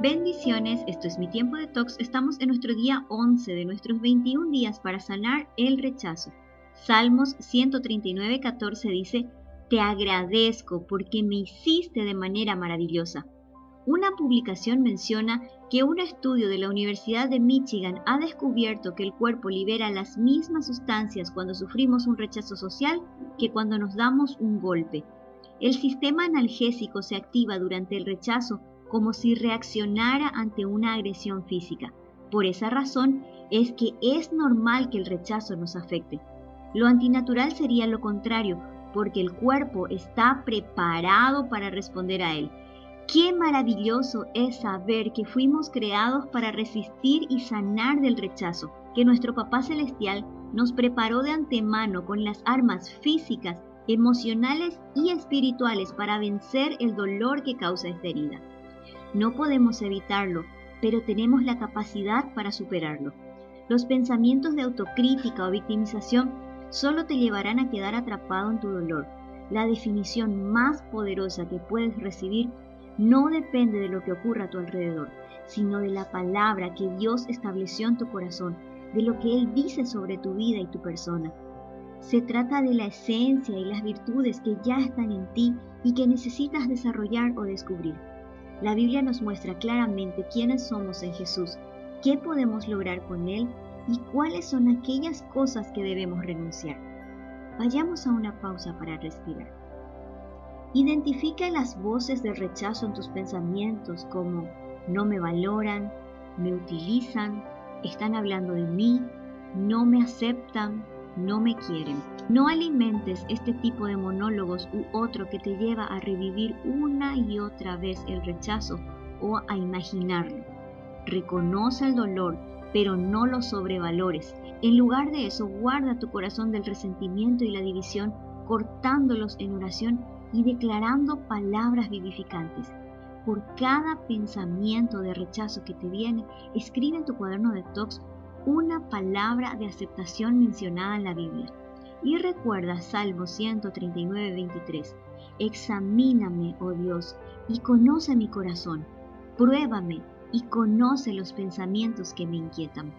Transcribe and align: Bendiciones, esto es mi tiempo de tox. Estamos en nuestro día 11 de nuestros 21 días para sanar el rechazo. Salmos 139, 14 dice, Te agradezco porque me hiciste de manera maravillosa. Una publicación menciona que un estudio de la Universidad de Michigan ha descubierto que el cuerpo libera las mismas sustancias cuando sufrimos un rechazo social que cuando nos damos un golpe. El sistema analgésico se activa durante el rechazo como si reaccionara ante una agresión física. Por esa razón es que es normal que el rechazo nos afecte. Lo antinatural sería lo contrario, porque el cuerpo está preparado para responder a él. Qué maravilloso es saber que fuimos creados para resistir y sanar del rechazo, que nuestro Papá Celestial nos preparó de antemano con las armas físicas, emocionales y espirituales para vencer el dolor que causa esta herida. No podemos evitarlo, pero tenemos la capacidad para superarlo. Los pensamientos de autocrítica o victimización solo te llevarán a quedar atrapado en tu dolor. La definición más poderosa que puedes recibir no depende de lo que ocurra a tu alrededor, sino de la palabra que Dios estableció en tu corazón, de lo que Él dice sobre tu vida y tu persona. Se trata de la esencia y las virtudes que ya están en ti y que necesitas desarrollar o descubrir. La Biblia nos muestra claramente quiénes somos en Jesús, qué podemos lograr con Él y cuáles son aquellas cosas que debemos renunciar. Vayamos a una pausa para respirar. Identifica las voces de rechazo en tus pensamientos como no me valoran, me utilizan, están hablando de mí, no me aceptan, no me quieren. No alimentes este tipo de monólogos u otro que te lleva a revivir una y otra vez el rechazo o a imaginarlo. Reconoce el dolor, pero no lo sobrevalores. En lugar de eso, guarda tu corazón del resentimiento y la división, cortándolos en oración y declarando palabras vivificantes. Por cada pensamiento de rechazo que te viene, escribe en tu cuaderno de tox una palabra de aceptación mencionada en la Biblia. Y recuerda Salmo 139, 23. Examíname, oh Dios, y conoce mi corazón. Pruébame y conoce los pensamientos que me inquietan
Bendiciones, 0.00 0.82
esto 0.86 1.08
es 1.08 1.18
mi 1.18 1.28
tiempo 1.28 1.56
de 1.56 1.66
tox. 1.66 1.96
Estamos 1.98 2.40
en 2.40 2.48
nuestro 2.48 2.74
día 2.74 3.04
11 3.10 3.54
de 3.54 3.64
nuestros 3.66 4.00
21 4.00 4.50
días 4.50 4.80
para 4.80 4.98
sanar 4.98 5.48
el 5.58 5.76
rechazo. 5.76 6.32
Salmos 6.72 7.36
139, 7.38 8.40
14 8.40 8.88
dice, 8.88 9.26
Te 9.68 9.80
agradezco 9.80 10.86
porque 10.86 11.22
me 11.22 11.36
hiciste 11.36 12.02
de 12.02 12.14
manera 12.14 12.56
maravillosa. 12.56 13.26
Una 13.86 14.12
publicación 14.12 14.82
menciona 14.82 15.42
que 15.70 15.84
un 15.84 15.98
estudio 15.98 16.48
de 16.48 16.58
la 16.58 16.70
Universidad 16.70 17.28
de 17.28 17.38
Michigan 17.38 18.00
ha 18.06 18.18
descubierto 18.18 18.94
que 18.94 19.02
el 19.02 19.12
cuerpo 19.12 19.50
libera 19.50 19.90
las 19.90 20.16
mismas 20.16 20.66
sustancias 20.66 21.30
cuando 21.30 21.54
sufrimos 21.54 22.06
un 22.06 22.16
rechazo 22.16 22.56
social 22.56 23.02
que 23.38 23.50
cuando 23.50 23.78
nos 23.78 23.94
damos 23.94 24.38
un 24.40 24.60
golpe. 24.60 25.04
El 25.60 25.74
sistema 25.74 26.24
analgésico 26.24 27.02
se 27.02 27.16
activa 27.16 27.58
durante 27.58 27.98
el 27.98 28.06
rechazo 28.06 28.60
como 28.94 29.12
si 29.12 29.34
reaccionara 29.34 30.28
ante 30.36 30.66
una 30.66 30.94
agresión 30.94 31.42
física. 31.46 31.92
Por 32.30 32.46
esa 32.46 32.70
razón 32.70 33.24
es 33.50 33.72
que 33.72 33.94
es 34.00 34.32
normal 34.32 34.88
que 34.88 34.98
el 34.98 35.06
rechazo 35.06 35.56
nos 35.56 35.74
afecte. 35.74 36.20
Lo 36.74 36.86
antinatural 36.86 37.50
sería 37.56 37.88
lo 37.88 38.00
contrario, 38.00 38.62
porque 38.92 39.20
el 39.20 39.32
cuerpo 39.32 39.88
está 39.88 40.44
preparado 40.46 41.48
para 41.48 41.70
responder 41.70 42.22
a 42.22 42.36
él. 42.36 42.52
Qué 43.12 43.32
maravilloso 43.32 44.26
es 44.32 44.60
saber 44.60 45.12
que 45.12 45.24
fuimos 45.24 45.70
creados 45.70 46.28
para 46.28 46.52
resistir 46.52 47.26
y 47.28 47.40
sanar 47.40 48.00
del 48.00 48.16
rechazo, 48.16 48.72
que 48.94 49.04
nuestro 49.04 49.34
Papá 49.34 49.62
Celestial 49.62 50.24
nos 50.52 50.72
preparó 50.72 51.24
de 51.24 51.32
antemano 51.32 52.04
con 52.06 52.22
las 52.22 52.44
armas 52.46 52.92
físicas, 53.02 53.60
emocionales 53.88 54.80
y 54.94 55.10
espirituales 55.10 55.92
para 55.94 56.20
vencer 56.20 56.76
el 56.78 56.94
dolor 56.94 57.42
que 57.42 57.56
causa 57.56 57.88
esta 57.88 58.06
herida. 58.06 58.40
No 59.12 59.32
podemos 59.34 59.80
evitarlo, 59.82 60.44
pero 60.80 61.02
tenemos 61.02 61.42
la 61.42 61.58
capacidad 61.58 62.32
para 62.34 62.52
superarlo. 62.52 63.12
Los 63.68 63.86
pensamientos 63.86 64.54
de 64.54 64.62
autocrítica 64.62 65.46
o 65.46 65.50
victimización 65.50 66.32
solo 66.70 67.06
te 67.06 67.16
llevarán 67.16 67.58
a 67.58 67.70
quedar 67.70 67.94
atrapado 67.94 68.50
en 68.50 68.60
tu 68.60 68.68
dolor. 68.68 69.06
La 69.50 69.66
definición 69.66 70.52
más 70.52 70.82
poderosa 70.90 71.48
que 71.48 71.58
puedes 71.58 71.96
recibir 72.00 72.50
no 72.98 73.28
depende 73.28 73.78
de 73.78 73.88
lo 73.88 74.02
que 74.02 74.12
ocurra 74.12 74.44
a 74.44 74.50
tu 74.50 74.58
alrededor, 74.58 75.08
sino 75.46 75.78
de 75.78 75.88
la 75.88 76.10
palabra 76.10 76.74
que 76.74 76.88
Dios 76.96 77.26
estableció 77.28 77.88
en 77.88 77.98
tu 77.98 78.08
corazón, 78.10 78.56
de 78.94 79.02
lo 79.02 79.18
que 79.18 79.32
Él 79.32 79.54
dice 79.54 79.84
sobre 79.84 80.18
tu 80.18 80.34
vida 80.34 80.58
y 80.58 80.66
tu 80.66 80.80
persona. 80.80 81.32
Se 82.00 82.20
trata 82.20 82.60
de 82.60 82.74
la 82.74 82.86
esencia 82.86 83.58
y 83.58 83.64
las 83.64 83.82
virtudes 83.82 84.40
que 84.40 84.56
ya 84.62 84.78
están 84.78 85.10
en 85.10 85.26
ti 85.32 85.54
y 85.82 85.94
que 85.94 86.06
necesitas 86.06 86.68
desarrollar 86.68 87.32
o 87.36 87.42
descubrir. 87.42 87.94
La 88.60 88.74
Biblia 88.74 89.02
nos 89.02 89.20
muestra 89.20 89.58
claramente 89.58 90.26
quiénes 90.32 90.66
somos 90.66 91.02
en 91.02 91.12
Jesús, 91.14 91.58
qué 92.02 92.16
podemos 92.16 92.68
lograr 92.68 93.02
con 93.06 93.28
Él 93.28 93.48
y 93.88 93.98
cuáles 94.12 94.46
son 94.46 94.68
aquellas 94.68 95.22
cosas 95.34 95.70
que 95.72 95.82
debemos 95.82 96.24
renunciar. 96.24 96.78
Vayamos 97.58 98.06
a 98.06 98.12
una 98.12 98.40
pausa 98.40 98.76
para 98.78 98.96
respirar. 98.98 99.52
Identifica 100.72 101.50
las 101.50 101.80
voces 101.80 102.22
de 102.22 102.34
rechazo 102.34 102.86
en 102.86 102.94
tus 102.94 103.08
pensamientos 103.08 104.06
como 104.10 104.48
no 104.88 105.04
me 105.04 105.20
valoran, 105.20 105.92
me 106.36 106.52
utilizan, 106.52 107.44
están 107.84 108.14
hablando 108.14 108.54
de 108.54 108.64
mí, 108.64 109.00
no 109.54 109.84
me 109.84 110.02
aceptan, 110.02 110.84
no 111.16 111.40
me 111.40 111.54
quieren. 111.56 112.02
No 112.28 112.48
alimentes 112.48 113.24
este 113.28 113.52
tipo 113.54 113.86
de 113.86 113.96
monólogos 113.96 114.68
u 114.72 114.84
otro 114.96 115.28
que 115.28 115.38
te 115.38 115.56
lleva 115.56 115.84
a 115.84 116.00
revivir 116.00 116.56
una 116.64 117.16
y 117.16 117.38
otra 117.38 117.76
vez 117.76 118.02
el 118.08 118.24
rechazo 118.24 118.78
o 119.20 119.40
a 119.48 119.56
imaginarlo. 119.56 120.44
Reconoce 121.06 121.86
el 121.86 121.94
dolor, 121.94 122.38
pero 122.72 122.96
no 122.96 123.26
lo 123.26 123.42
sobrevalores. 123.42 124.34
En 124.62 124.76
lugar 124.76 125.10
de 125.10 125.26
eso, 125.26 125.46
guarda 125.46 125.98
tu 125.98 126.10
corazón 126.10 126.50
del 126.50 126.64
resentimiento 126.64 127.44
y 127.44 127.50
la 127.50 127.60
división, 127.60 128.12
cortándolos 128.46 129.36
en 129.38 129.54
oración 129.54 130.04
y 130.32 130.42
declarando 130.42 131.18
palabras 131.28 131.90
vivificantes. 131.90 132.72
Por 133.24 133.42
cada 133.56 133.96
pensamiento 134.06 135.00
de 135.00 135.14
rechazo 135.14 135.64
que 135.64 135.74
te 135.74 135.88
viene, 135.88 136.24
escribe 136.54 136.98
en 136.98 137.04
tu 137.04 137.16
cuaderno 137.16 137.52
de 137.52 137.62
tox 137.74 138.00
una 138.46 138.88
palabra 138.88 139.54
de 139.54 139.66
aceptación 139.66 140.38
mencionada 140.38 140.96
en 140.96 141.04
la 141.04 141.14
Biblia. 141.14 141.46
Y 142.02 142.18
recuerda 142.18 142.80
Salmo 142.80 143.26
139, 143.26 144.32
23. 144.32 144.94
Examíname, 145.38 146.54
oh 146.60 146.72
Dios, 146.72 147.16
y 147.48 147.60
conoce 147.60 148.14
mi 148.14 148.28
corazón. 148.28 148.84
Pruébame 149.36 150.02
y 150.32 150.42
conoce 150.42 151.12
los 151.12 151.32
pensamientos 151.32 152.12
que 152.12 152.26
me 152.26 152.36
inquietan 152.36 152.92